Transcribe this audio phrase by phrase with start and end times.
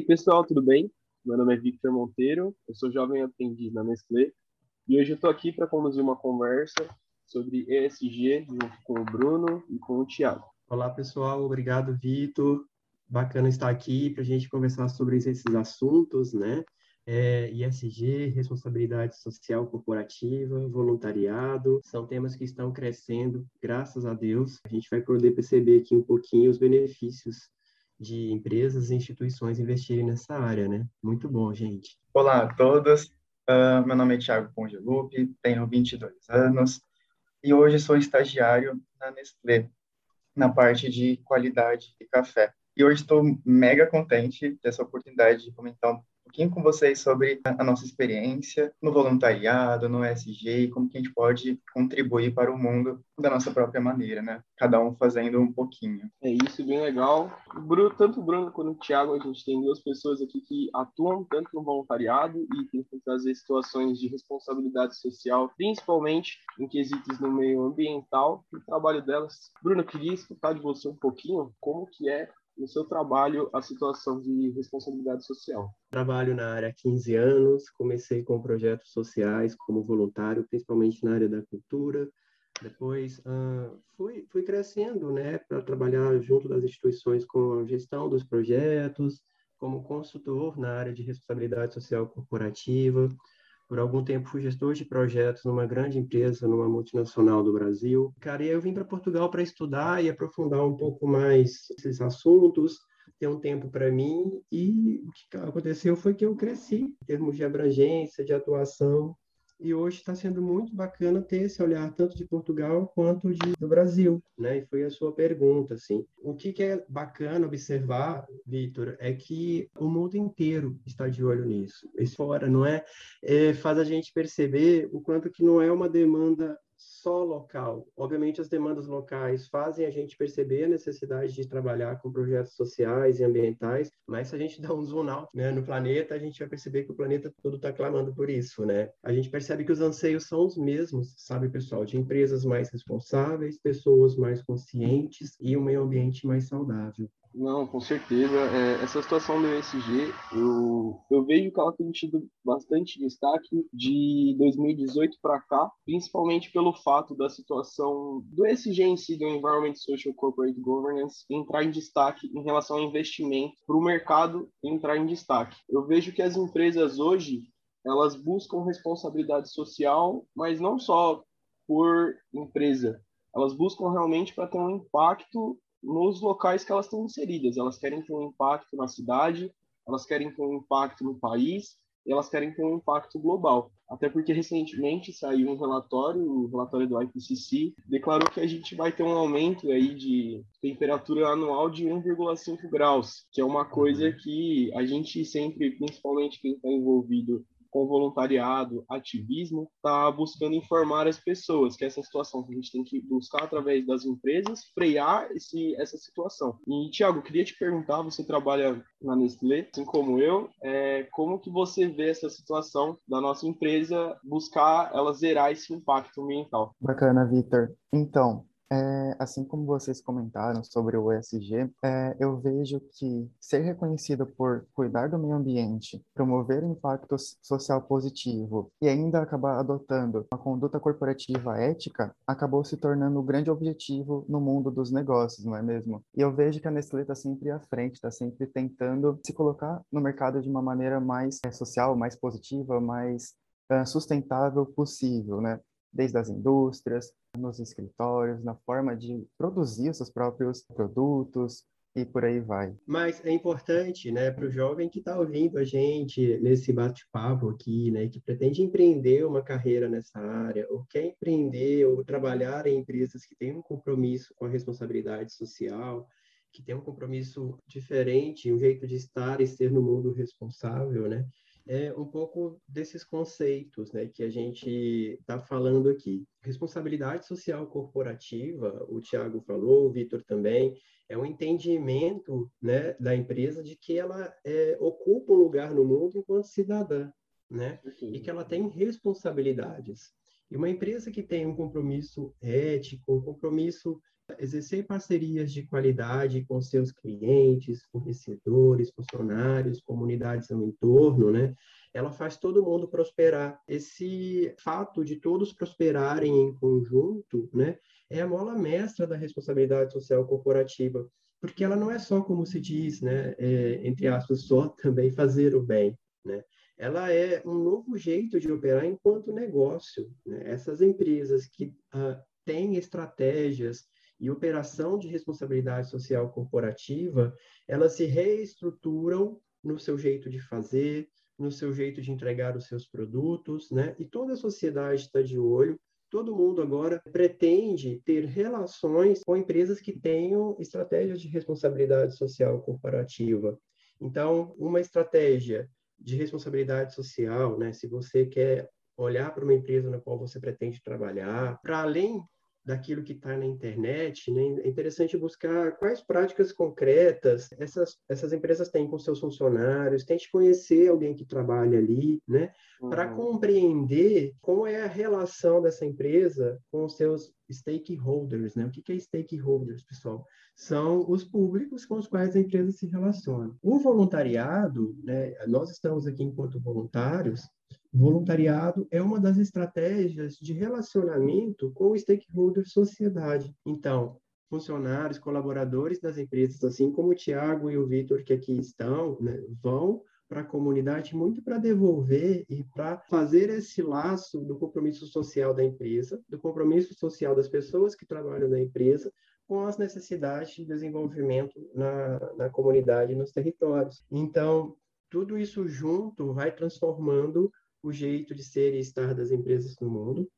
[0.00, 0.90] aí, pessoal, tudo bem?
[1.22, 4.32] Meu nome é Victor Monteiro, eu sou jovem aprendiz na Nestlé
[4.88, 6.88] e hoje eu estou aqui para conduzir uma conversa
[7.26, 10.46] sobre ESG junto com o Bruno e com o Thiago.
[10.70, 12.64] Olá, pessoal, obrigado, Vitor.
[13.06, 16.64] Bacana estar aqui para a gente conversar sobre esses assuntos, né?
[17.06, 24.60] É, ESG, responsabilidade social corporativa, voluntariado, são temas que estão crescendo, graças a Deus.
[24.64, 27.50] A gente vai poder perceber aqui um pouquinho os benefícios
[28.00, 30.86] de empresas e instituições investirem nessa área, né?
[31.02, 31.98] Muito bom, gente.
[32.14, 33.12] Olá a todos,
[33.48, 36.80] uh, meu nome é Thiago Pongelupi, tenho 22 anos
[37.44, 39.68] e hoje sou estagiário na Nestlé,
[40.34, 42.54] na parte de qualidade de café.
[42.74, 47.84] E hoje estou mega contente dessa oportunidade de comentar pouquinho com vocês sobre a nossa
[47.84, 53.00] experiência no voluntariado, no SG, e como que a gente pode contribuir para o mundo
[53.18, 54.40] da nossa própria maneira, né?
[54.56, 56.08] Cada um fazendo um pouquinho.
[56.22, 57.30] É isso, bem legal.
[57.66, 61.24] Bruno, tanto o Bruno quanto o Thiago, a gente tem duas pessoas aqui que atuam
[61.24, 67.62] tanto no voluntariado e tentam trazer situações de responsabilidade social, principalmente em quesitos no meio
[67.64, 69.50] ambiental, o trabalho delas.
[69.62, 72.30] Bruno, queria escutar de você um pouquinho como que é
[72.60, 75.74] no seu trabalho a situação de responsabilidade social?
[75.90, 81.28] Trabalho na área há 15 anos, comecei com projetos sociais como voluntário, principalmente na área
[81.28, 82.08] da cultura.
[82.62, 88.22] Depois uh, fui, fui crescendo né, para trabalhar junto das instituições com a gestão dos
[88.22, 89.22] projetos,
[89.56, 93.08] como consultor na área de responsabilidade social corporativa.
[93.70, 98.12] Por algum tempo fui gestor de projetos numa grande empresa, numa multinacional do Brasil.
[98.18, 102.80] Cara, e eu vim para Portugal para estudar e aprofundar um pouco mais esses assuntos,
[103.16, 107.36] ter um tempo para mim e o que aconteceu foi que eu cresci em termos
[107.36, 109.14] de abrangência, de atuação
[109.60, 113.68] e hoje está sendo muito bacana ter esse olhar tanto de Portugal quanto de, do
[113.68, 114.58] Brasil, né?
[114.58, 116.04] E foi a sua pergunta, assim.
[116.18, 121.44] O que, que é bacana observar, Vitor, é que o mundo inteiro está de olho
[121.44, 121.88] nisso.
[121.98, 122.84] Isso fora, não é?
[123.22, 123.52] é?
[123.52, 126.58] Faz a gente perceber o quanto que não é uma demanda
[127.00, 127.86] só local.
[127.96, 133.20] Obviamente, as demandas locais fazem a gente perceber a necessidade de trabalhar com projetos sociais
[133.20, 136.38] e ambientais, mas se a gente dá um zoom out né, no planeta, a gente
[136.38, 138.90] vai perceber que o planeta todo está clamando por isso, né?
[139.02, 141.84] A gente percebe que os anseios são os mesmos, sabe, pessoal?
[141.84, 147.08] De empresas mais responsáveis, pessoas mais conscientes e um meio ambiente mais saudável.
[147.34, 148.36] Não, com certeza.
[148.36, 154.34] É, essa situação do ESG, eu, eu vejo que ela tem tido bastante destaque de
[154.38, 160.14] 2018 para cá, principalmente pelo fato da situação do ESG em si, do Environment Social
[160.14, 165.56] Corporate Governance, entrar em destaque em relação ao investimento para o mercado entrar em destaque.
[165.68, 167.42] Eu vejo que as empresas hoje
[167.84, 171.22] elas buscam responsabilidade social, mas não só
[171.66, 173.00] por empresa,
[173.34, 177.56] elas buscam realmente para ter um impacto nos locais que elas estão inseridas.
[177.56, 179.50] Elas querem ter um impacto na cidade,
[179.86, 181.76] elas querem ter um impacto no país,
[182.06, 183.72] elas querem ter um impacto global.
[183.90, 188.92] Até porque recentemente saiu um relatório, o relatório do IPCC, declarou que a gente vai
[188.92, 194.70] ter um aumento aí de temperatura anual de 1,5 graus, que é uma coisa que
[194.74, 201.76] a gente sempre, principalmente quem está envolvido com voluntariado, ativismo, está buscando informar as pessoas
[201.76, 205.96] que essa situação que a gente tem que buscar através das empresas, frear esse, essa
[205.96, 206.58] situação.
[206.66, 211.50] E, Tiago, queria te perguntar, você trabalha na Nestlé, assim como eu, é, como que
[211.50, 216.74] você vê essa situação da nossa empresa buscar ela zerar esse impacto ambiental?
[216.80, 217.74] Bacana, Victor.
[217.92, 224.26] Então, é, assim como vocês comentaram sobre o ESG, é, eu vejo que ser reconhecido
[224.26, 230.38] por cuidar do meio ambiente, promover um impacto social positivo e ainda acabar adotando uma
[230.38, 235.62] conduta corporativa ética, acabou se tornando um grande objetivo no mundo dos negócios, não é
[235.62, 236.04] mesmo?
[236.16, 239.82] E eu vejo que a Nestlé está sempre à frente, está sempre tentando se colocar
[239.90, 243.34] no mercado de uma maneira mais é, social, mais positiva, mais
[243.86, 245.60] sustentável possível, né?
[245.92, 251.64] Desde as indústrias, nos escritórios, na forma de produzir os seus próprios produtos
[251.94, 252.74] e por aí vai.
[252.86, 257.90] Mas é importante, né, para o jovem que está ouvindo a gente nesse bate-papo aqui,
[257.90, 263.24] né, que pretende empreender uma carreira nessa área, ou quer empreender ou trabalhar em empresas
[263.24, 266.06] que têm um compromisso com a responsabilidade social,
[266.52, 271.26] que tem um compromisso diferente, um jeito de estar e ser no mundo responsável, né?
[271.66, 276.24] É um pouco desses conceitos né, que a gente está falando aqui.
[276.42, 280.76] Responsabilidade social corporativa, o Tiago falou, o Vitor também,
[281.08, 286.18] é um entendimento né, da empresa de que ela é, ocupa um lugar no mundo
[286.18, 287.10] enquanto cidadã,
[287.50, 287.80] né?
[288.00, 290.12] E que ela tem responsabilidades.
[290.50, 294.00] E uma empresa que tem um compromisso ético, um compromisso
[294.38, 301.54] exercer parcerias de qualidade com seus clientes, fornecedores, funcionários, comunidades no entorno, né?
[301.92, 303.60] ela faz todo mundo prosperar.
[303.66, 307.78] Esse fato de todos prosperarem em conjunto, né,
[308.08, 311.08] é a mola mestra da responsabilidade social corporativa,
[311.40, 315.54] porque ela não é só, como se diz, né, é, entre aspas, só também fazer
[315.54, 316.44] o bem, né?
[316.78, 320.10] Ela é um novo jeito de operar enquanto negócio.
[320.24, 320.44] Né?
[320.46, 323.84] Essas empresas que uh, têm estratégias
[324.20, 327.34] e operação de responsabilidade social corporativa,
[327.66, 331.08] elas se reestruturam no seu jeito de fazer,
[331.38, 333.96] no seu jeito de entregar os seus produtos, né?
[333.98, 335.80] E toda a sociedade está de olho.
[336.10, 343.58] Todo mundo agora pretende ter relações com empresas que tenham estratégias de responsabilidade social corporativa.
[344.00, 345.68] Então, uma estratégia
[345.98, 347.72] de responsabilidade social, né?
[347.72, 352.22] Se você quer olhar para uma empresa na qual você pretende trabalhar, para além
[352.70, 354.42] daquilo que está na internet, né?
[354.62, 360.88] é interessante buscar quais práticas concretas essas, essas empresas têm com seus funcionários, tente conhecer
[360.88, 362.52] alguém que trabalha ali, né?
[362.80, 362.90] Uhum.
[362.90, 368.66] Para compreender como é a relação dessa empresa com os seus stakeholders, né?
[368.66, 370.24] O que é stakeholders, pessoal?
[370.54, 373.52] São os públicos com os quais a empresa se relaciona.
[373.60, 375.34] O voluntariado, né?
[375.48, 377.42] Nós estamos aqui enquanto voluntários,
[377.92, 383.54] Voluntariado é uma das estratégias de relacionamento com o stakeholder sociedade.
[383.66, 389.16] Então, funcionários, colaboradores das empresas, assim como o Tiago e o Vitor que aqui estão,
[389.20, 395.06] né, vão para a comunidade muito para devolver e para fazer esse laço do compromisso
[395.06, 399.12] social da empresa, do compromisso social das pessoas que trabalham na empresa
[399.48, 404.04] com as necessidades de desenvolvimento na, na comunidade nos territórios.
[404.08, 404.76] Então,
[405.10, 407.52] tudo isso junto vai transformando
[407.82, 410.30] o jeito de ser e estar das empresas no mundo.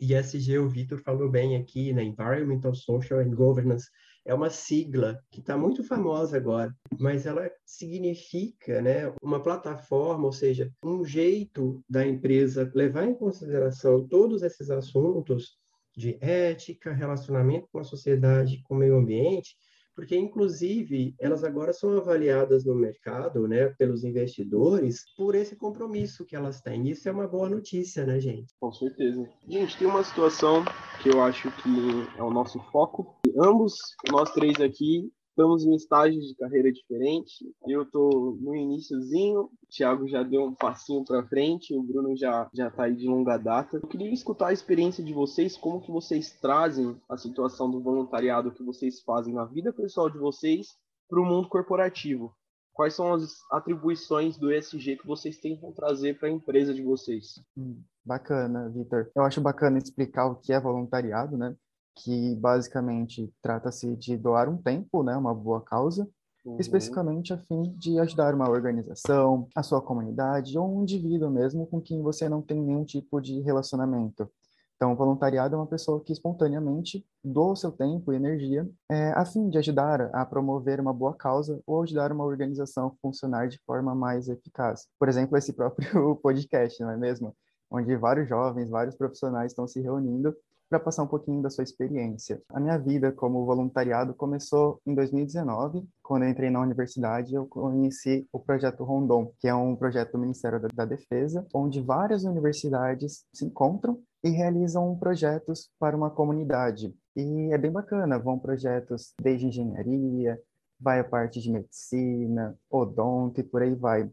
[0.00, 2.04] ESG, o Vitor falou bem aqui, né?
[2.04, 3.88] Environmental, Social and Governance,
[4.24, 10.32] é uma sigla que está muito famosa agora, mas ela significa né, uma plataforma, ou
[10.32, 15.56] seja, um jeito da empresa levar em consideração todos esses assuntos
[15.96, 19.56] de ética, relacionamento com a sociedade, com o meio ambiente,
[19.98, 26.36] porque inclusive elas agora são avaliadas no mercado, né, pelos investidores, por esse compromisso que
[26.36, 26.88] elas têm.
[26.88, 28.54] Isso é uma boa notícia, né, gente?
[28.60, 29.28] Com certeza.
[29.48, 30.64] Gente, tem uma situação
[31.02, 31.68] que eu acho que
[32.16, 33.16] é o nosso foco.
[33.36, 33.74] Ambos,
[34.08, 37.48] nós três aqui, estamos em estágios de carreira diferente.
[37.64, 42.50] Eu estou no iníciozinho, o Thiago já deu um passinho para frente, o Bruno já
[42.52, 43.76] já está aí de longa data.
[43.76, 48.50] Eu queria escutar a experiência de vocês, como que vocês trazem a situação do voluntariado
[48.50, 50.76] que vocês fazem na vida pessoal de vocês
[51.08, 52.34] para o mundo corporativo.
[52.72, 57.40] Quais são as atribuições do ESG que vocês tentam trazer para a empresa de vocês?
[57.56, 59.10] Hum, bacana, Vitor.
[59.14, 61.56] Eu acho bacana explicar o que é voluntariado, né?
[61.96, 66.08] Que basicamente trata-se de doar um tempo, né, uma boa causa,
[66.44, 66.56] uhum.
[66.58, 71.80] especificamente a fim de ajudar uma organização, a sua comunidade ou um indivíduo mesmo com
[71.80, 74.30] quem você não tem nenhum tipo de relacionamento.
[74.78, 79.10] Então, o voluntariado é uma pessoa que espontaneamente doa o seu tempo e energia é,
[79.10, 83.48] a fim de ajudar a promover uma boa causa ou ajudar uma organização a funcionar
[83.48, 84.86] de forma mais eficaz.
[84.96, 87.34] Por exemplo, esse próprio podcast, não é mesmo?
[87.68, 90.32] Onde vários jovens, vários profissionais estão se reunindo
[90.68, 92.42] para passar um pouquinho da sua experiência.
[92.50, 98.28] A minha vida como voluntariado começou em 2019, quando eu entrei na universidade, eu conheci
[98.32, 103.44] o projeto Rondon, que é um projeto do Ministério da Defesa, onde várias universidades se
[103.44, 106.94] encontram e realizam projetos para uma comunidade.
[107.16, 110.40] E é bem bacana, vão projetos desde engenharia,
[110.78, 114.10] vai a parte de medicina, odonto e por aí vai.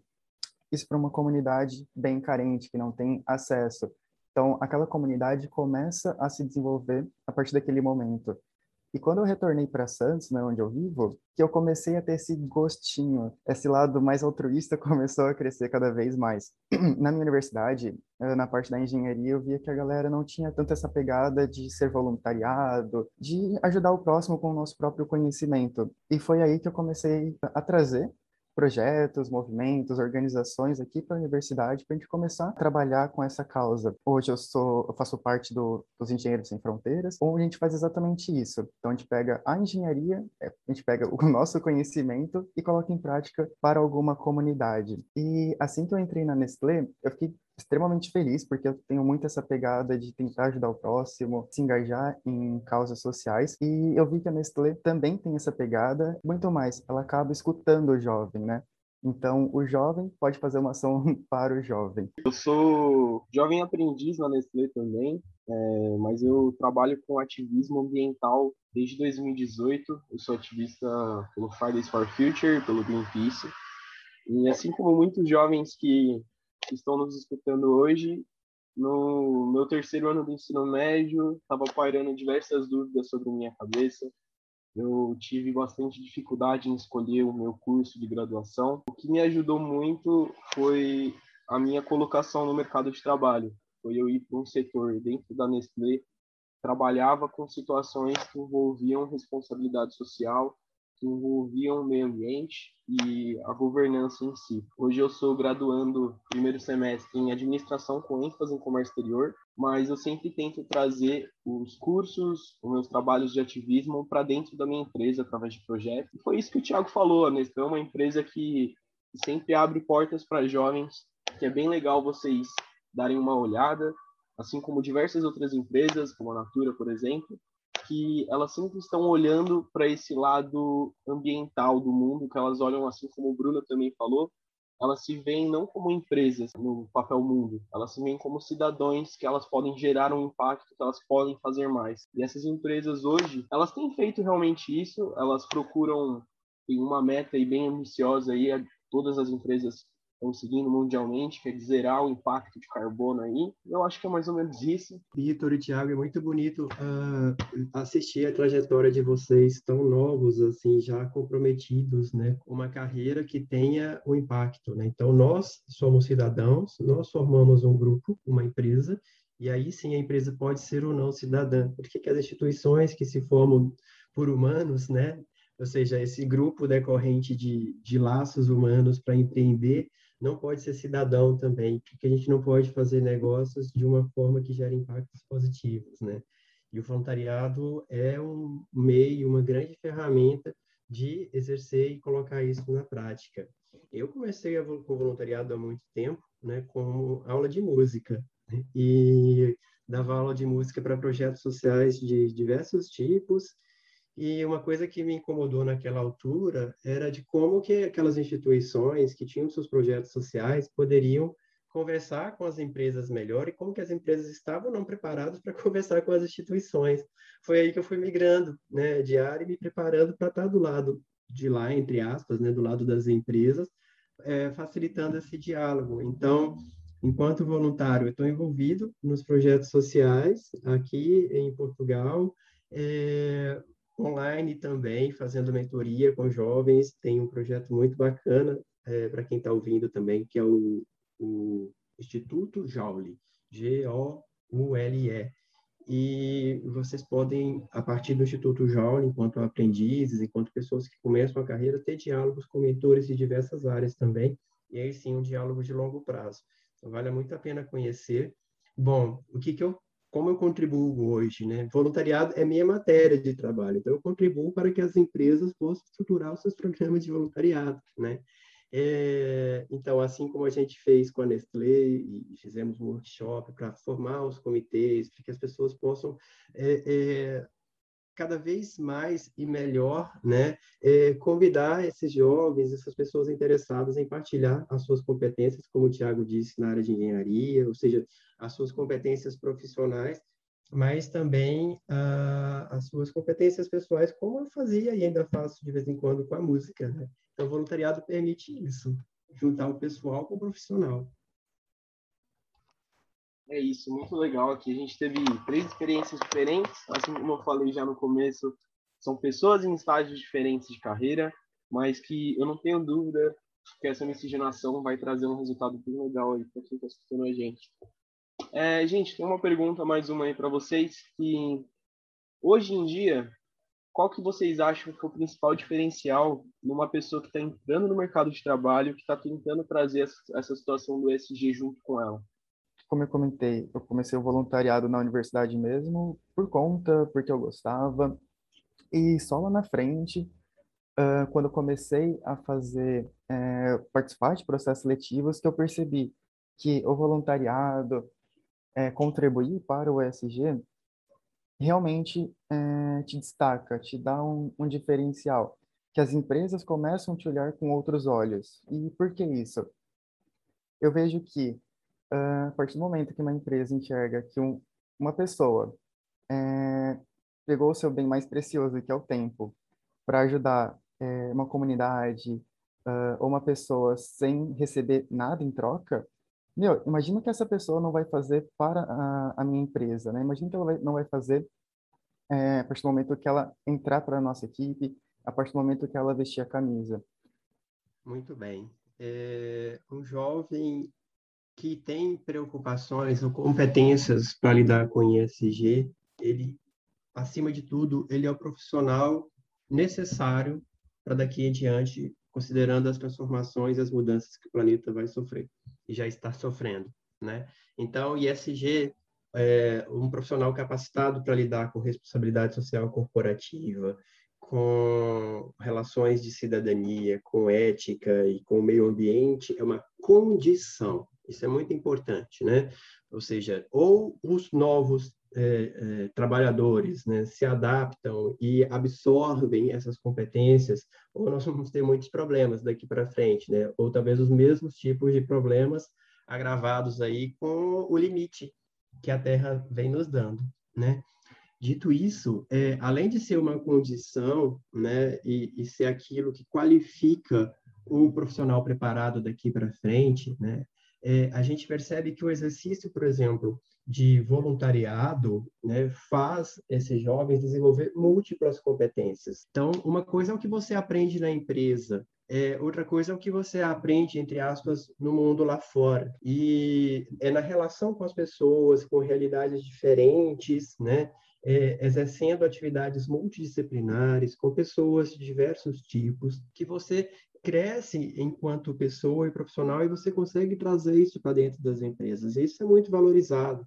[0.71, 3.91] Isso para uma comunidade bem carente, que não tem acesso
[4.35, 8.37] então, aquela comunidade começa a se desenvolver a partir daquele momento.
[8.93, 12.15] E quando eu retornei para Santos, né, onde eu vivo, que eu comecei a ter
[12.15, 16.51] esse gostinho, esse lado mais altruísta começou a crescer cada vez mais.
[16.99, 20.51] Na minha universidade, eh, na parte da engenharia, eu via que a galera não tinha
[20.51, 25.89] tanto essa pegada de ser voluntariado, de ajudar o próximo com o nosso próprio conhecimento.
[26.11, 28.11] E foi aí que eu comecei a trazer
[28.55, 33.43] projetos, movimentos, organizações aqui para a universidade para a gente começar a trabalhar com essa
[33.43, 33.95] causa.
[34.05, 37.73] Hoje eu sou, eu faço parte do, dos Engenheiros Sem Fronteiras, onde a gente faz
[37.73, 38.67] exatamente isso.
[38.79, 42.91] Então a gente pega a engenharia, é, a gente pega o nosso conhecimento e coloca
[42.93, 45.03] em prática para alguma comunidade.
[45.15, 49.25] E assim que eu entrei na Nestlé, eu fiquei extremamente feliz, porque eu tenho muito
[49.25, 53.57] essa pegada de tentar ajudar o próximo, se engajar em causas sociais.
[53.61, 57.89] E eu vi que a Nestlé também tem essa pegada, muito mais, ela acaba escutando
[57.89, 58.63] o jovem, né?
[59.05, 62.09] Então, o jovem pode fazer uma ação para o jovem.
[62.25, 65.21] Eu sou jovem aprendiz na Nestlé também.
[65.47, 69.83] é, mas eu trabalho com ativismo ambiental desde 2018.
[70.11, 70.87] Eu sou ativista
[71.35, 73.47] pelo Fridays for Future, pelo Greenpeace.
[74.27, 76.19] E assim como muitos jovens que,
[76.67, 78.25] que estão nos escutando hoje,
[78.75, 84.09] no meu terceiro ano do ensino médio, estava pairando diversas dúvidas sobre minha cabeça.
[84.75, 88.83] Eu tive bastante dificuldade em escolher o meu curso de graduação.
[88.89, 91.15] O que me ajudou muito foi
[91.47, 93.55] a minha colocação no mercado de trabalho
[93.85, 96.01] foi eu ir para um setor dentro da Nestlé,
[96.59, 100.57] trabalhava com situações que envolviam responsabilidade social,
[100.97, 104.65] que envolviam o meio ambiente e a governança em si.
[104.77, 109.97] Hoje eu sou graduando primeiro semestre em administração com ênfase em comércio exterior, mas eu
[109.97, 115.21] sempre tento trazer os cursos, os meus trabalhos de ativismo para dentro da minha empresa
[115.21, 116.13] através de projetos.
[116.13, 118.73] E foi isso que o Thiago falou, a Nestlé é uma empresa que
[119.23, 121.05] sempre abre portas para jovens,
[121.39, 122.47] que é bem legal vocês
[122.93, 123.93] darem uma olhada,
[124.37, 127.39] assim como diversas outras empresas, como a Natura, por exemplo,
[127.87, 133.07] que elas sempre estão olhando para esse lado ambiental do mundo, que elas olham, assim
[133.09, 134.31] como o Bruno também falou,
[134.81, 139.25] elas se veem não como empresas no papel mundo, elas se veem como cidadãos que
[139.25, 142.07] elas podem gerar um impacto, que elas podem fazer mais.
[142.13, 146.21] E essas empresas hoje, elas têm feito realmente isso, elas procuram
[146.67, 148.47] tem uma meta aí bem ambiciosa aí,
[148.89, 149.85] todas as empresas
[150.19, 153.53] conseguindo mundialmente, que é zerar o impacto de carbono aí.
[153.65, 154.99] Eu acho que é mais ou menos isso.
[155.15, 160.79] Vitor e Thiago, é muito bonito uh, assistir a trajetória de vocês tão novos, assim,
[160.79, 164.85] já comprometidos, né, com uma carreira que tenha um impacto, né?
[164.85, 168.99] Então, nós somos cidadãos, nós formamos um grupo, uma empresa,
[169.39, 173.21] e aí sim a empresa pode ser ou não cidadã, porque as instituições que se
[173.27, 173.73] formam
[174.13, 175.21] por humanos, né,
[175.59, 179.87] ou seja, esse grupo decorrente de, de laços humanos para empreender,
[180.19, 184.41] não pode ser cidadão também, porque a gente não pode fazer negócios de uma forma
[184.41, 186.21] que gere impactos positivos, né?
[186.71, 190.55] E o voluntariado é um meio, uma grande ferramenta
[190.89, 193.47] de exercer e colocar isso na prática.
[193.91, 198.63] Eu comecei com o voluntariado há muito tempo, né, com aula de música, né?
[198.75, 199.57] e
[199.87, 203.55] dava aula de música para projetos sociais de diversos tipos,
[204.17, 209.25] e uma coisa que me incomodou naquela altura era de como que aquelas instituições que
[209.25, 211.35] tinham seus projetos sociais poderiam
[211.67, 216.01] conversar com as empresas melhor e como que as empresas estavam não preparadas para conversar
[216.03, 217.03] com as instituições.
[217.43, 220.57] Foi aí que eu fui migrando, né, de área e me preparando para estar do
[220.57, 223.67] lado de lá, entre aspas, né, do lado das empresas,
[224.23, 226.01] é, facilitando esse diálogo.
[226.01, 226.55] Então,
[227.03, 232.33] enquanto voluntário, eu estou envolvido nos projetos sociais aqui em Portugal,
[232.71, 233.61] é,
[233.99, 236.93] online também, fazendo mentoria com jovens.
[237.01, 240.83] Tem um projeto muito bacana é, para quem está ouvindo também, que é o,
[241.19, 243.17] o Instituto Joule,
[243.49, 245.31] G-O-U-L-E.
[245.87, 251.45] E vocês podem, a partir do Instituto Joule, enquanto aprendizes, enquanto pessoas que começam a
[251.45, 254.37] carreira, ter diálogos com mentores de diversas áreas também,
[254.71, 256.41] e aí sim um diálogo de longo prazo.
[256.77, 258.33] Então, vale muito a pena conhecer.
[258.75, 259.79] Bom, o que, que eu
[260.15, 261.67] como eu contribuo hoje, né?
[261.73, 266.33] Voluntariado é minha matéria de trabalho, então eu contribuo para que as empresas possam estruturar
[266.33, 268.21] os seus programas de voluntariado, né?
[268.71, 273.73] É, então, assim como a gente fez com a Nestlé e fizemos um workshop para
[273.73, 276.17] formar os comitês, para que as pessoas possam
[276.53, 277.47] é, é,
[278.15, 284.65] cada vez mais e melhor, né, é, convidar esses jovens, essas pessoas interessadas em partilhar
[284.69, 288.05] as suas competências, como o Tiago disse, na área de engenharia, ou seja,
[288.39, 290.21] as suas competências profissionais,
[290.71, 295.87] mas também ah, as suas competências pessoais, como eu fazia e ainda faço de vez
[295.87, 296.89] em quando com a música.
[296.89, 297.07] Né?
[297.33, 298.97] Então, o voluntariado permite isso,
[299.33, 301.11] juntar o pessoal com o profissional.
[303.49, 304.71] É isso, muito legal aqui.
[304.71, 308.55] A gente teve três experiências diferentes, assim como eu falei já no começo,
[308.99, 311.31] são pessoas em estágios diferentes de carreira,
[311.69, 313.35] mas que eu não tenho dúvida
[313.79, 317.31] que essa miscigenação vai trazer um resultado bem legal aí para quem está assistindo a
[317.31, 317.69] gente.
[318.51, 321.63] É, gente, tem uma pergunta mais uma aí para vocês que
[322.41, 323.31] hoje em dia,
[323.93, 327.95] qual que vocês acham que é o principal diferencial numa pessoa que está entrando no
[327.95, 332.21] mercado de trabalho, que está tentando trazer essa, essa situação do SG junto com ela?
[332.87, 338.17] Como eu comentei, eu comecei o voluntariado na universidade mesmo, por conta, porque eu gostava.
[338.91, 340.31] E só lá na frente,
[340.99, 343.09] uh, quando eu comecei a fazer,
[343.91, 346.13] participar de processos seletivos, que eu percebi
[346.57, 348.09] que o voluntariado,
[348.77, 350.61] uh, contribuir para o ESG,
[351.59, 352.33] realmente
[353.05, 355.57] te destaca, te dá um, um diferencial,
[355.93, 358.61] que as empresas começam a te olhar com outros olhos.
[358.69, 359.65] E por que isso?
[360.81, 361.57] Eu vejo que
[362.47, 364.61] a partir do momento que uma empresa enxerga que um,
[364.99, 365.75] uma pessoa
[366.31, 366.99] é,
[367.45, 369.55] pegou o seu bem mais precioso, que é o tempo,
[370.05, 372.33] para ajudar é, uma comunidade
[372.87, 376.07] uh, ou uma pessoa sem receber nada em troca,
[376.55, 380.21] meu, imagina que essa pessoa não vai fazer para a, a minha empresa, né?
[380.21, 381.45] Imagina que ela vai, não vai fazer
[382.31, 385.59] é, a partir do momento que ela entrar para a nossa equipe, a partir do
[385.59, 387.03] momento que ela vestir a camisa.
[388.05, 388.71] Muito bem.
[388.97, 390.89] É, um jovem
[391.55, 395.89] que tem preocupações ou competências para lidar com ISG,
[396.21, 396.57] ele,
[397.13, 399.29] acima de tudo, ele é o profissional
[399.69, 400.61] necessário
[401.03, 405.49] para daqui em diante, considerando as transformações e as mudanças que o planeta vai sofrer
[405.87, 407.47] e já está sofrendo, né?
[407.77, 408.93] Então, ISG
[409.35, 413.97] é um profissional capacitado para lidar com responsabilidade social corporativa,
[414.39, 421.07] com relações de cidadania, com ética e com o meio ambiente é uma condição.
[421.27, 422.71] Isso é muito importante, né?
[423.11, 430.85] Ou seja, ou os novos é, é, trabalhadores né, se adaptam e absorvem essas competências,
[431.13, 433.71] ou nós vamos ter muitos problemas daqui para frente, né?
[433.77, 435.87] Ou talvez os mesmos tipos de problemas
[436.27, 438.53] agravados aí com o limite
[439.01, 440.41] que a Terra vem nos dando,
[440.75, 441.01] né?
[441.59, 447.53] Dito isso, é, além de ser uma condição, né, e, e ser aquilo que qualifica
[447.85, 450.65] o profissional preparado daqui para frente, né,
[451.05, 457.41] é, a gente percebe que o exercício, por exemplo, de voluntariado, né, faz esses jovens
[457.41, 459.45] desenvolver múltiplas competências.
[459.51, 463.19] Então, uma coisa é o que você aprende na empresa, é, outra coisa é o
[463.19, 466.11] que você aprende, entre aspas, no mundo lá fora.
[466.23, 471.11] E é na relação com as pessoas, com realidades diferentes, né?
[471.47, 477.07] É, exercendo atividades multidisciplinares com pessoas de diversos tipos, que você
[477.45, 482.35] cresce enquanto pessoa e profissional e você consegue trazer isso para dentro das empresas.
[482.35, 483.63] Isso é muito valorizado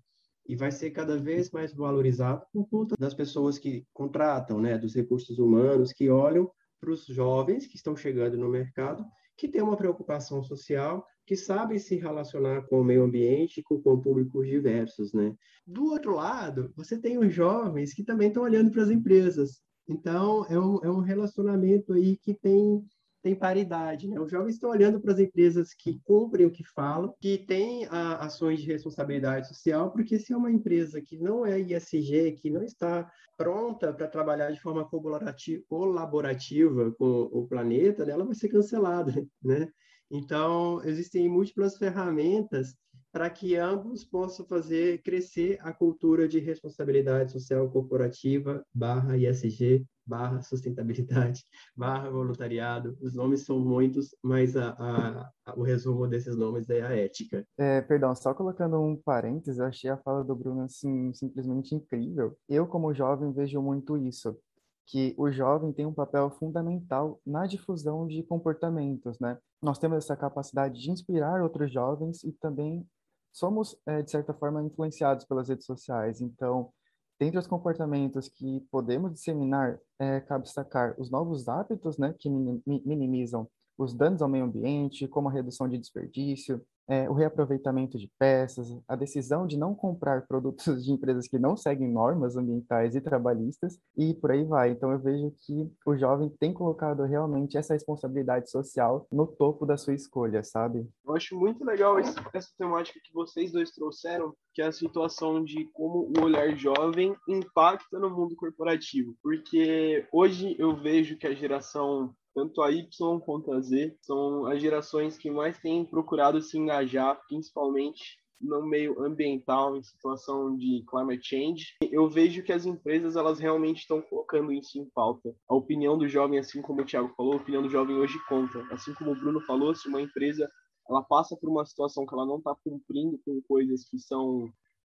[0.49, 4.97] e vai ser cada vez mais valorizado por conta das pessoas que contratam, né, dos
[4.97, 9.05] recursos humanos que olham para os jovens que estão chegando no mercado,
[9.37, 14.01] que têm uma preocupação social, que sabem se relacionar com o meio ambiente, com, com
[14.01, 15.33] públicos diversos, né?
[15.65, 19.61] Do outro lado, você tem os jovens que também estão olhando para as empresas.
[19.87, 22.83] Então, é um, é um relacionamento aí que tem
[23.29, 24.09] tem paridade.
[24.09, 24.19] Né?
[24.19, 28.25] Os jovens estão olhando para as empresas que cumprem o que falam, que têm a,
[28.25, 32.63] ações de responsabilidade social, porque se é uma empresa que não é ISG, que não
[32.63, 34.89] está pronta para trabalhar de forma
[35.69, 39.13] colaborativa com o planeta, né, ela vai ser cancelada.
[39.43, 39.69] Né?
[40.11, 42.75] Então, existem múltiplas ferramentas
[43.19, 50.41] para que ambos possam fazer crescer a cultura de responsabilidade social corporativa barra ISG barra
[50.41, 51.45] sustentabilidade
[51.77, 52.97] barra voluntariado.
[53.03, 57.45] Os nomes são muitos, mas a, a, a, o resumo desses nomes é a ética.
[57.59, 62.39] É, perdão, só colocando um parênteses, eu achei a fala do Bruno assim, simplesmente incrível.
[62.49, 64.39] Eu, como jovem, vejo muito isso
[64.87, 69.37] que o jovem tem um papel fundamental na difusão de comportamentos, né?
[69.61, 72.87] Nós temos essa capacidade de inspirar outros jovens e também
[73.33, 76.21] somos, é, de certa forma, influenciados pelas redes sociais.
[76.21, 76.73] Então,
[77.21, 83.49] dentre os comportamentos que podemos disseminar, é, cabe destacar os novos hábitos, né, que minimizam
[83.79, 88.67] os danos ao meio ambiente, como a redução de desperdício, é, o reaproveitamento de peças,
[88.89, 93.79] a decisão de não comprar produtos de empresas que não seguem normas ambientais e trabalhistas,
[93.97, 94.71] e por aí vai.
[94.71, 99.77] Então, eu vejo que o jovem tem colocado realmente essa responsabilidade social no topo da
[99.77, 100.89] sua escolha, sabe?
[101.07, 105.67] Eu acho muito legal essa temática que vocês dois trouxeram, que é a situação de
[105.67, 109.15] como o olhar jovem impacta no mundo corporativo.
[109.23, 114.61] Porque hoje eu vejo que a geração tanto a Y quanto a Z são as
[114.61, 121.29] gerações que mais têm procurado se engajar, principalmente no meio ambiental, em situação de climate
[121.29, 121.77] change.
[121.93, 125.33] Eu vejo que as empresas elas realmente estão colocando isso em pauta.
[125.49, 128.61] A opinião do jovem, assim como o Thiago falou, a opinião do jovem hoje conta.
[128.73, 130.51] Assim como o Bruno falou, se uma empresa
[130.89, 134.51] ela passa por uma situação que ela não está cumprindo com coisas que são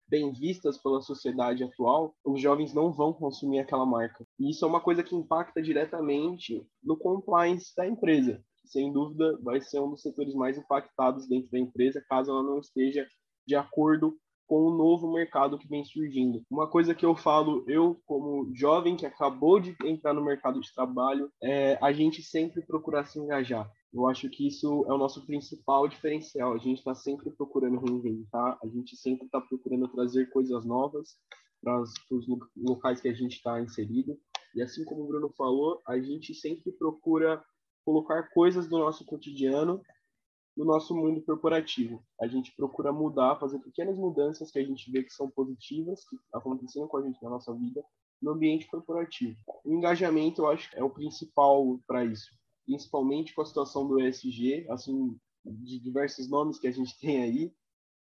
[0.09, 4.27] bem vistas pela sociedade atual, os jovens não vão consumir aquela marca.
[4.39, 8.43] E isso é uma coisa que impacta diretamente no compliance da empresa.
[8.65, 12.59] Sem dúvida, vai ser um dos setores mais impactados dentro da empresa, caso ela não
[12.59, 13.07] esteja
[13.47, 16.43] de acordo com o novo mercado que vem surgindo.
[16.51, 20.73] Uma coisa que eu falo, eu como jovem que acabou de entrar no mercado de
[20.75, 23.71] trabalho, é a gente sempre procurar se engajar.
[23.93, 26.55] Eu acho que isso é o nosso principal diferencial.
[26.55, 31.17] A gente está sempre procurando reinventar, a gente sempre está procurando trazer coisas novas
[31.63, 32.27] para os
[32.57, 34.19] locais que a gente está inserido.
[34.55, 37.45] E assim como o Bruno falou, a gente sempre procura
[37.85, 39.83] colocar coisas do nosso cotidiano
[40.57, 42.03] no nosso mundo corporativo.
[42.21, 46.17] A gente procura mudar, fazer pequenas mudanças que a gente vê que são positivas, que
[46.33, 47.83] acontecendo com a gente na nossa vida,
[48.21, 49.37] no ambiente corporativo.
[49.65, 52.31] O engajamento, eu acho, é o principal para isso,
[52.65, 57.53] principalmente com a situação do ESG, assim, de diversos nomes que a gente tem aí,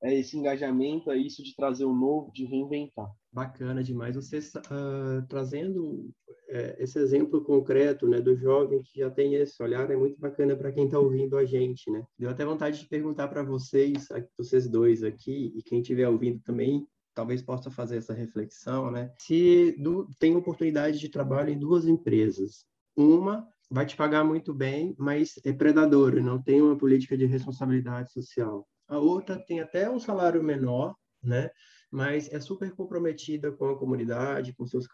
[0.02, 3.10] é esse engajamento, é isso de trazer o novo, de reinventar.
[3.30, 4.16] Bacana demais.
[4.16, 6.10] Você uh, trazendo
[6.48, 10.56] é, esse exemplo concreto né, do jovem que já tem esse olhar é muito bacana
[10.56, 11.90] para quem está ouvindo a gente.
[11.90, 12.02] Né?
[12.18, 16.86] Deu até vontade de perguntar para vocês, vocês dois aqui, e quem estiver ouvindo também,
[17.14, 19.12] talvez possa fazer essa reflexão, né?
[19.18, 22.64] Se do, tem oportunidade de trabalho em duas empresas,
[22.96, 28.12] uma vai te pagar muito bem, mas é predadora, não tem uma política de responsabilidade
[28.12, 28.66] social.
[28.88, 31.50] A outra tem até um salário menor, né?
[31.92, 34.86] Mas é super comprometida com a comunidade, com seus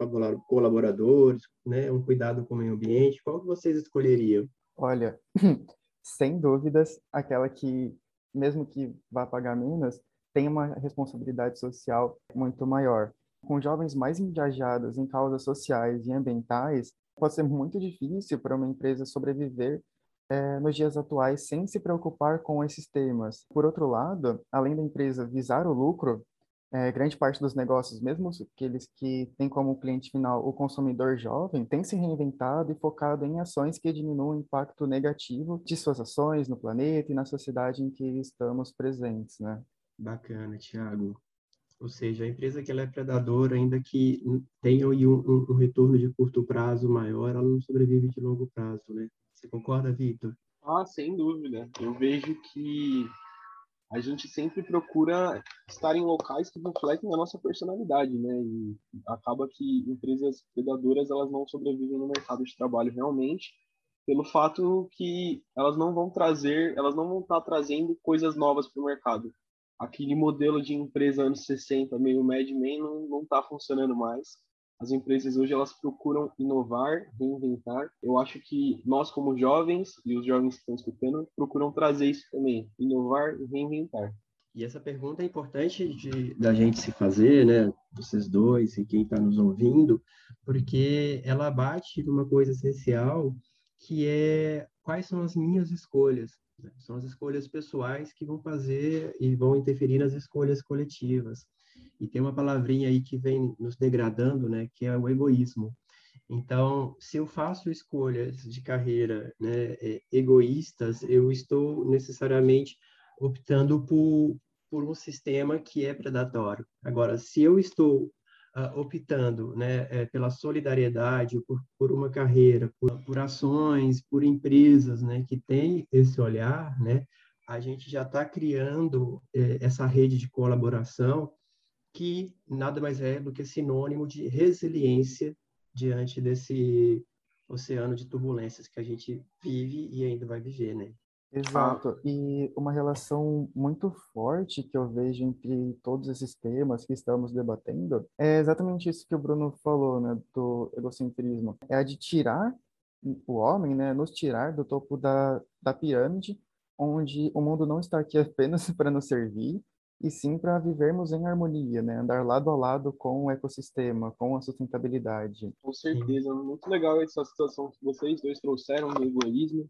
[0.47, 1.91] colaboradores, né?
[1.91, 3.23] Um cuidado com o meio ambiente.
[3.25, 4.47] Qual que vocês escolheriam?
[4.77, 5.19] Olha,
[6.03, 7.97] sem dúvidas, aquela que,
[8.35, 9.99] mesmo que vá pagar menos,
[10.35, 13.13] tem uma responsabilidade social muito maior.
[13.47, 18.67] Com jovens mais engajados em causas sociais e ambientais, pode ser muito difícil para uma
[18.67, 19.81] empresa sobreviver
[20.29, 23.47] é, nos dias atuais sem se preocupar com esses temas.
[23.51, 26.27] Por outro lado, além da empresa visar o lucro,
[26.73, 31.65] é, grande parte dos negócios, mesmo aqueles que têm como cliente final o consumidor jovem,
[31.65, 36.49] tem se reinventado e focado em ações que diminuam o impacto negativo de suas ações
[36.49, 39.63] no planeta e na sociedade em que estamos presentes, né?
[39.97, 41.17] Bacana, Thiago.
[41.79, 44.23] Ou seja, a empresa que ela é predadora, ainda que
[44.63, 48.83] tenha um, um, um retorno de curto prazo maior, ela não sobrevive de longo prazo,
[48.89, 49.09] né?
[49.35, 50.35] Você concorda, Vitor?
[50.63, 51.69] Ah, sem dúvida.
[51.79, 53.07] Eu vejo que
[53.93, 58.43] a gente sempre procura estar em locais que refletem a nossa personalidade, né?
[58.43, 63.53] E acaba que empresas predadoras elas não sobrevivem no mercado de trabalho realmente
[64.07, 68.81] pelo fato que elas não vão trazer, elas não vão estar trazendo coisas novas para
[68.81, 69.35] o mercado.
[69.79, 74.39] Aquele modelo de empresa anos 60, meio Mad Men, não está funcionando mais
[74.79, 77.89] as empresas hoje elas procuram inovar, reinventar.
[78.03, 82.25] Eu acho que nós como jovens e os jovens que estão escutando procuram trazer isso
[82.31, 84.15] também, inovar e reinventar.
[84.55, 89.03] E essa pergunta é importante de, da gente se fazer, né, vocês dois e quem
[89.03, 90.03] está nos ouvindo,
[90.45, 93.35] porque ela bate numa coisa essencial
[93.81, 96.33] que é quais são as minhas escolhas.
[96.59, 96.71] Né?
[96.79, 101.47] São as escolhas pessoais que vão fazer e vão interferir nas escolhas coletivas.
[102.01, 105.75] E tem uma palavrinha aí que vem nos degradando, né, que é o egoísmo.
[106.29, 112.77] Então, se eu faço escolhas de carreira né, é, egoístas, eu estou necessariamente
[113.21, 114.37] optando por,
[114.69, 116.67] por um sistema que é predatório.
[116.83, 118.13] Agora, se eu estou
[118.57, 125.03] uh, optando né, é, pela solidariedade, por, por uma carreira, por, por ações, por empresas
[125.03, 127.07] né, que têm esse olhar, né,
[127.47, 131.31] a gente já está criando é, essa rede de colaboração
[131.95, 135.37] que nada mais é do que sinônimo de resiliência
[135.73, 137.03] diante desse
[137.49, 140.93] oceano de turbulências que a gente vive e ainda vai viver, né?
[141.33, 141.99] Exato.
[142.05, 148.07] E uma relação muito forte que eu vejo entre todos esses temas que estamos debatendo
[148.19, 151.59] é exatamente isso que o Bruno falou, né, do egocentrismo.
[151.69, 152.55] É a de tirar
[153.27, 156.41] o homem, né, nos tirar do topo da, da pirâmide,
[156.79, 159.63] onde o mundo não está aqui apenas para nos servir,
[160.03, 161.99] e sim para vivermos em harmonia, né?
[161.99, 165.51] Andar lado a lado com o ecossistema, com a sustentabilidade.
[165.63, 169.67] Com certeza, muito legal essa situação que vocês dois trouxeram do egoísmo,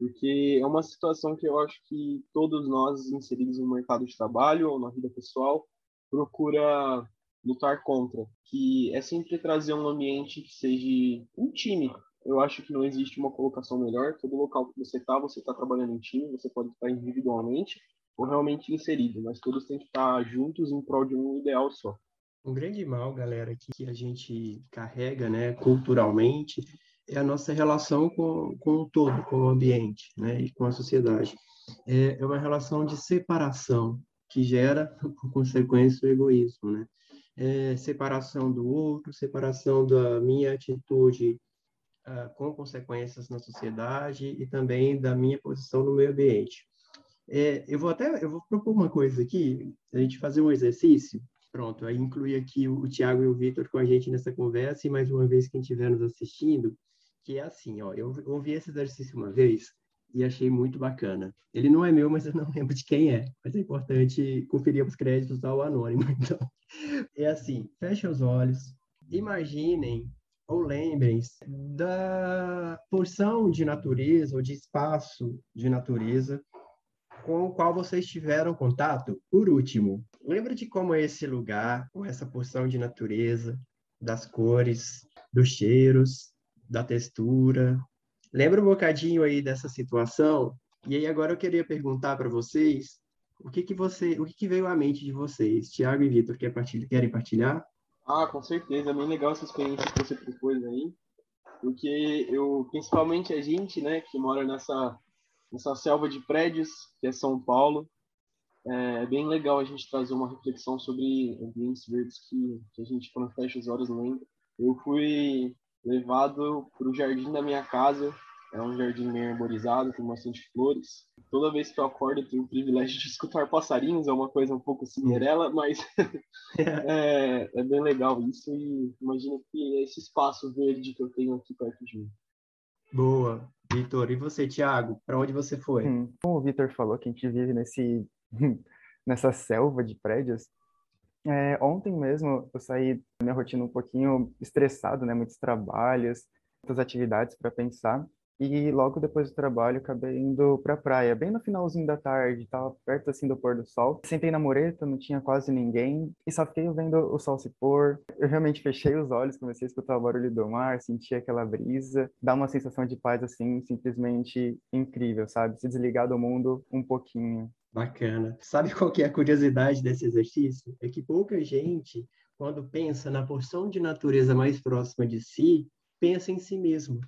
[0.00, 4.70] porque é uma situação que eu acho que todos nós inseridos no mercado de trabalho
[4.70, 5.68] ou na vida pessoal
[6.10, 7.06] procura
[7.44, 11.92] lutar contra, que é sempre trazer um ambiente que seja um time.
[12.24, 14.16] Eu acho que não existe uma colocação melhor.
[14.18, 17.78] Todo local que você está, você está trabalhando em time, você pode estar individualmente,
[18.16, 21.94] ou realmente inserido, mas todos têm que estar juntos em prol de um ideal só.
[22.42, 26.62] Um grande mal, galera, que a gente carrega, né, culturalmente,
[27.10, 30.72] é a nossa relação com, com o todo, com o ambiente, né, e com a
[30.72, 31.34] sociedade.
[31.86, 34.86] É, é uma relação de separação que gera,
[35.20, 36.86] por consequência, o egoísmo, né?
[37.36, 41.40] É, separação do outro, separação da minha atitude
[42.06, 46.66] uh, com consequências na sociedade e também da minha posição no meio ambiente.
[47.28, 51.22] É, eu vou até eu vou propor uma coisa aqui, a gente fazer um exercício.
[51.52, 54.86] Pronto, aí incluir aqui o, o Tiago e o Vitor com a gente nessa conversa,
[54.86, 56.76] e mais uma vez quem estiver nos assistindo,
[57.24, 59.72] que é assim, ó, eu ouvi esse exercício uma vez
[60.14, 61.34] e achei muito bacana.
[61.52, 64.84] Ele não é meu, mas eu não lembro de quem é, mas é importante conferir
[64.84, 66.02] os créditos ao anônimo.
[66.20, 66.38] Então,
[67.16, 68.76] é assim, fechem os olhos,
[69.10, 70.08] imaginem
[70.46, 76.40] ou lembrem-se da porção de natureza ou de espaço de natureza
[77.24, 79.20] com o qual vocês tiveram contato?
[79.30, 83.58] Por último, lembra de como é esse lugar, com essa porção de natureza,
[84.00, 86.32] das cores, dos cheiros,
[86.70, 87.78] da textura.
[88.32, 90.54] Lembra um bocadinho aí dessa situação?
[90.86, 93.00] E aí agora eu queria perguntar para vocês
[93.40, 95.70] o que que você, o que, que veio à mente de vocês?
[95.70, 97.64] Tiago e Vitor, quer partilhar, querem partilhar?
[98.06, 100.92] Ah, com certeza, é bem legal essa experiência que você propôs aí,
[101.60, 104.98] porque eu, principalmente a gente, né, que mora nessa
[105.50, 106.68] nessa selva de prédios
[107.00, 107.88] que é São Paulo,
[108.66, 113.10] é bem legal a gente trazer uma reflexão sobre ambientes verdes que, que a gente,
[113.12, 114.24] quando fecha os olhos, lembra.
[114.58, 118.14] Eu fui levado para o jardim da minha casa,
[118.52, 121.06] é um jardim meio arborizado, com bastante flores.
[121.30, 124.54] Toda vez que eu acordo, eu tenho o privilégio de escutar passarinhos, é uma coisa
[124.54, 125.78] um pouco Cinderela, mas
[126.58, 128.52] é, é, bem legal isso.
[128.54, 132.10] E imagino que é esse espaço verde que eu tenho aqui perto de mim.
[132.92, 133.48] Boa.
[133.72, 135.00] Vitor, e você, Thiago?
[135.06, 135.86] Para onde você foi?
[135.86, 138.04] Hum, como o Vitor falou, que a gente vive nesse
[139.06, 140.48] nessa selva de prédios.
[141.26, 145.12] É, ontem mesmo eu saí da minha rotina um pouquinho estressado, né?
[145.14, 146.26] Muitos trabalhos,
[146.64, 148.06] muitas atividades para pensar.
[148.40, 152.44] E logo depois do trabalho acabei indo para a praia, bem no finalzinho da tarde,
[152.44, 154.00] estava perto assim do pôr do sol.
[154.06, 158.00] Sentei na mureta, não tinha quase ninguém e só fiquei vendo o sol se pôr.
[158.18, 162.10] Eu realmente fechei os olhos, comecei a escutar o barulho do mar, senti aquela brisa,
[162.22, 165.60] dá uma sensação de paz assim, simplesmente incrível, sabe?
[165.60, 167.50] Se desligar do mundo um pouquinho.
[167.70, 168.36] Bacana.
[168.40, 170.74] Sabe qual que é a curiosidade desse exercício?
[170.80, 172.06] É que pouca gente,
[172.38, 175.68] quando pensa na porção de natureza mais próxima de si,
[176.00, 177.00] pensa em si mesmo.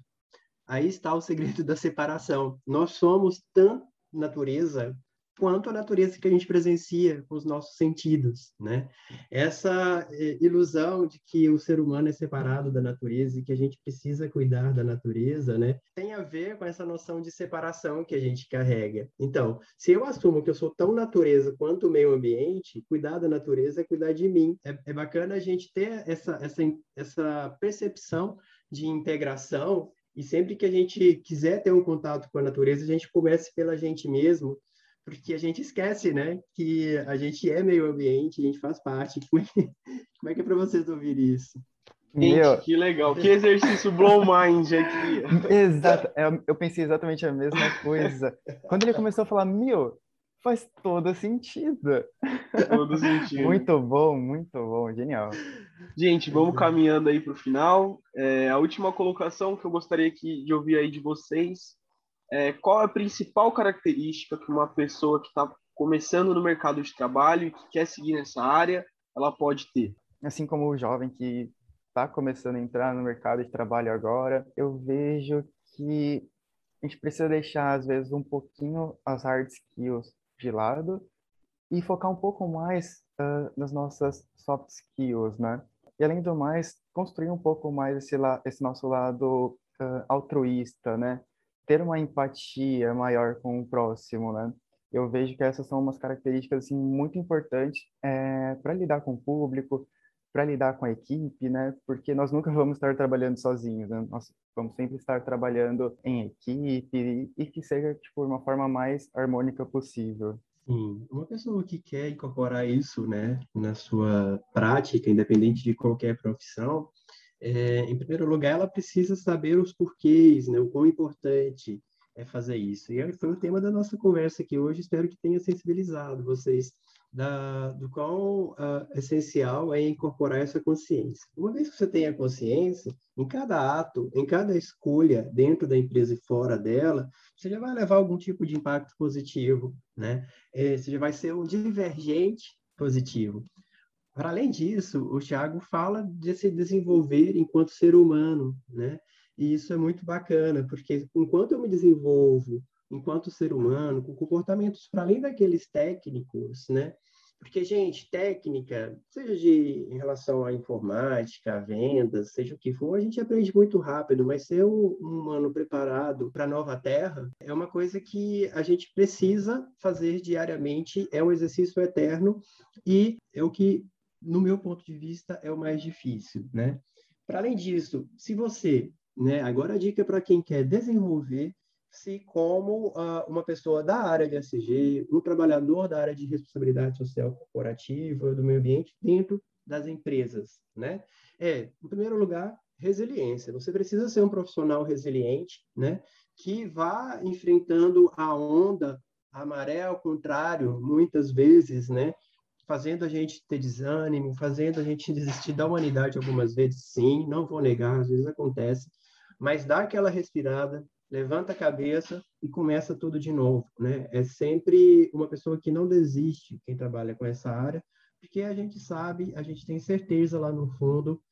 [0.73, 2.59] Aí está o segredo da separação.
[2.67, 4.97] Nós somos tão natureza
[5.39, 8.89] quanto a natureza que a gente presencia com os nossos sentidos, né?
[9.31, 13.57] Essa eh, ilusão de que o ser humano é separado da natureza e que a
[13.57, 15.79] gente precisa cuidar da natureza, né?
[15.95, 19.11] Tem a ver com essa noção de separação que a gente carrega.
[19.19, 23.29] Então, se eu assumo que eu sou tão natureza quanto o meio ambiente, cuidar da
[23.29, 24.57] natureza é cuidar de mim.
[24.65, 26.63] É, é bacana a gente ter essa, essa,
[26.97, 28.39] essa percepção
[28.71, 32.87] de integração e sempre que a gente quiser ter um contato com a natureza, a
[32.87, 34.59] gente comece pela gente mesmo,
[35.05, 39.21] porque a gente esquece, né, que a gente é meio ambiente, a gente faz parte.
[39.31, 41.59] Como é que, é, é para vocês ouvir isso?
[42.15, 42.59] Gente, Meu...
[42.59, 45.23] que legal, que exercício blow mind aqui.
[45.53, 48.37] Exato, é, eu pensei exatamente a mesma coisa.
[48.63, 49.99] Quando ele começou a falar, meu,
[50.43, 52.05] faz todo sentido.
[52.69, 53.43] Todo sentido.
[53.45, 55.31] muito bom, muito bom, genial.
[55.97, 58.01] Gente, vamos caminhando aí para o final.
[58.15, 61.77] É, a última colocação que eu gostaria aqui de ouvir aí de vocês
[62.31, 66.95] é qual é a principal característica que uma pessoa que está começando no mercado de
[66.95, 68.85] trabalho e que quer seguir nessa área,
[69.17, 69.95] ela pode ter?
[70.23, 71.51] Assim como o jovem que
[71.89, 75.45] está começando a entrar no mercado de trabalho agora, eu vejo
[75.77, 76.27] que
[76.83, 81.01] a gente precisa deixar, às vezes, um pouquinho as hard skills de lado
[81.71, 85.63] e focar um pouco mais uh, nas nossas soft skills, né?
[85.99, 90.97] E além do mais, construir um pouco mais esse, la esse nosso lado uh, altruísta,
[90.97, 91.21] né?
[91.67, 94.53] Ter uma empatia maior com o próximo, né?
[94.93, 99.17] Eu vejo que essas são umas características assim muito importantes é, para lidar com o
[99.21, 99.89] público,
[100.33, 101.75] para lidar com a equipe, né?
[101.87, 104.07] Porque nós nunca vamos estar trabalhando sozinhos, né?
[104.11, 109.65] Nós vamos sempre estar trabalhando em equipe e, que seja tipo uma forma mais harmônica
[109.67, 110.39] possível.
[110.67, 116.89] Sim, uma pessoa que quer incorporar isso, né, na sua prática, independente de qualquer profissão,
[117.41, 121.83] é, em primeiro lugar, ela precisa saber os porquês, né, o quão importante
[122.15, 122.93] é fazer isso.
[122.93, 124.81] E foi o tema da nossa conversa aqui hoje.
[124.81, 126.73] Espero que tenha sensibilizado vocês
[127.13, 131.27] da, do quão uh, essencial é incorporar essa consciência.
[131.37, 135.77] Uma vez que você tem a consciência, em cada ato, em cada escolha dentro da
[135.77, 140.27] empresa e fora dela, você já vai levar algum tipo de impacto positivo, né?
[140.55, 142.45] É, você já vai ser um divergente
[142.77, 143.45] positivo.
[144.15, 148.99] Para além disso, o Tiago fala de se desenvolver enquanto ser humano, né?
[149.37, 154.89] E isso é muito bacana, porque enquanto eu me desenvolvo enquanto ser humano, com comportamentos
[154.91, 156.95] para além daqueles técnicos, né?
[157.43, 162.95] Porque, gente, técnica, seja de, em relação à informática, a vendas, seja o que for,
[162.97, 167.29] a gente aprende muito rápido, mas ser um, um humano preparado para a nova terra
[167.41, 172.41] é uma coisa que a gente precisa fazer diariamente, é um exercício eterno
[172.87, 173.85] e é o que,
[174.21, 176.79] no meu ponto de vista, é o mais difícil, né?
[177.27, 181.53] Para além disso, se você, né, agora a dica para quem quer desenvolver
[181.93, 186.97] se como uh, uma pessoa da área de SG, um trabalhador da área de responsabilidade
[186.97, 191.05] social corporativa, do meio ambiente, dentro das empresas, né?
[191.39, 193.53] É, em primeiro lugar, resiliência.
[193.53, 196.03] Você precisa ser um profissional resiliente, né?
[196.37, 199.01] Que vá enfrentando a onda
[199.31, 202.15] a maré ao contrário, muitas vezes, né?
[202.67, 207.47] Fazendo a gente ter desânimo, fazendo a gente desistir da humanidade algumas vezes, sim, não
[207.47, 208.89] vou negar, às vezes acontece,
[209.39, 214.09] mas dá aquela respirada, levanta a cabeça e começa tudo de novo, né?
[214.11, 217.85] É sempre uma pessoa que não desiste, quem trabalha com essa área,
[218.19, 221.23] porque a gente sabe, a gente tem certeza lá no fundo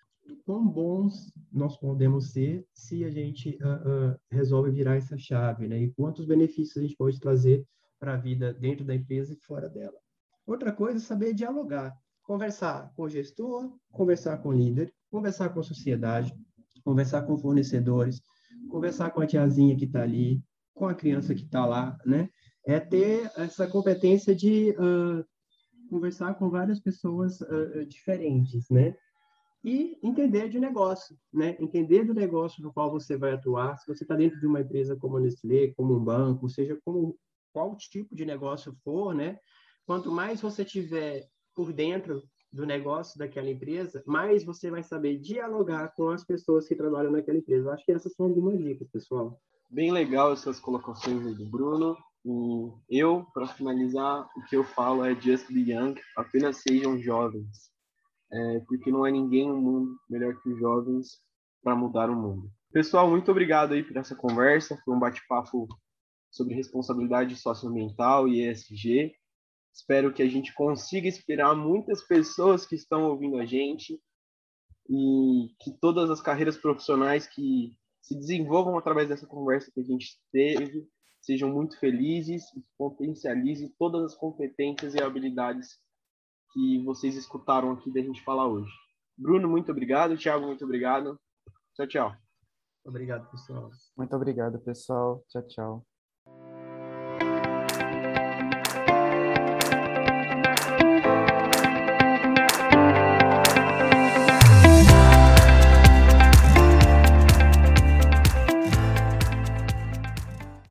[0.45, 5.81] quão bons nós podemos ser se a gente uh, uh, resolve virar essa chave, né?
[5.81, 7.66] E quantos benefícios a gente pode trazer
[7.99, 9.99] para a vida dentro da empresa e fora dela.
[10.47, 15.61] Outra coisa é saber dialogar, conversar com o gestor, conversar com o líder, conversar com
[15.61, 16.35] a sociedade,
[16.85, 18.21] conversar com fornecedores,
[18.71, 20.43] conversar com a tiazinha que está ali,
[20.75, 22.31] com a criança que está lá, né?
[22.67, 25.25] É ter essa competência de uh,
[25.89, 28.95] conversar com várias pessoas uh, diferentes, né?
[29.63, 31.57] E entender de negócio, né?
[31.61, 33.77] Entender do negócio no qual você vai atuar.
[33.77, 37.19] Se você está dentro de uma empresa como a Nestlé, como um banco, seja como
[37.53, 39.39] qual tipo de negócio for, né?
[39.85, 45.95] Quanto mais você tiver por dentro do negócio daquela empresa, mais você vai saber dialogar
[45.95, 47.69] com as pessoas que trabalham naquela empresa.
[47.69, 49.41] Eu acho que essas são algumas dicas, pessoal.
[49.71, 51.97] Bem legal essas colocações do Bruno.
[52.91, 57.71] E eu, para finalizar, o que eu falo é just be young, apenas sejam jovens.
[58.33, 61.21] É, porque não há ninguém no mundo melhor que os jovens
[61.63, 62.51] para mudar o mundo.
[62.73, 64.81] Pessoal, muito obrigado aí por essa conversa.
[64.85, 65.67] Foi um bate-papo
[66.31, 69.13] sobre responsabilidade socioambiental e ESG.
[69.73, 74.01] Espero que a gente consiga inspirar muitas pessoas que estão ouvindo a gente
[74.89, 80.19] e que todas as carreiras profissionais que se desenvolvam através dessa conversa que a gente
[80.33, 80.89] teve
[81.21, 85.79] sejam muito felizes e potencializem todas as competências e habilidades
[86.53, 88.73] que vocês escutaram aqui da gente falar hoje.
[89.17, 90.17] Bruno, muito obrigado.
[90.17, 91.21] Thiago, muito obrigado.
[91.75, 92.17] Tchau, tchau.
[92.85, 93.71] Obrigado, pessoal.
[93.97, 95.23] Muito obrigado, pessoal.
[95.29, 95.89] Tchau, tchau.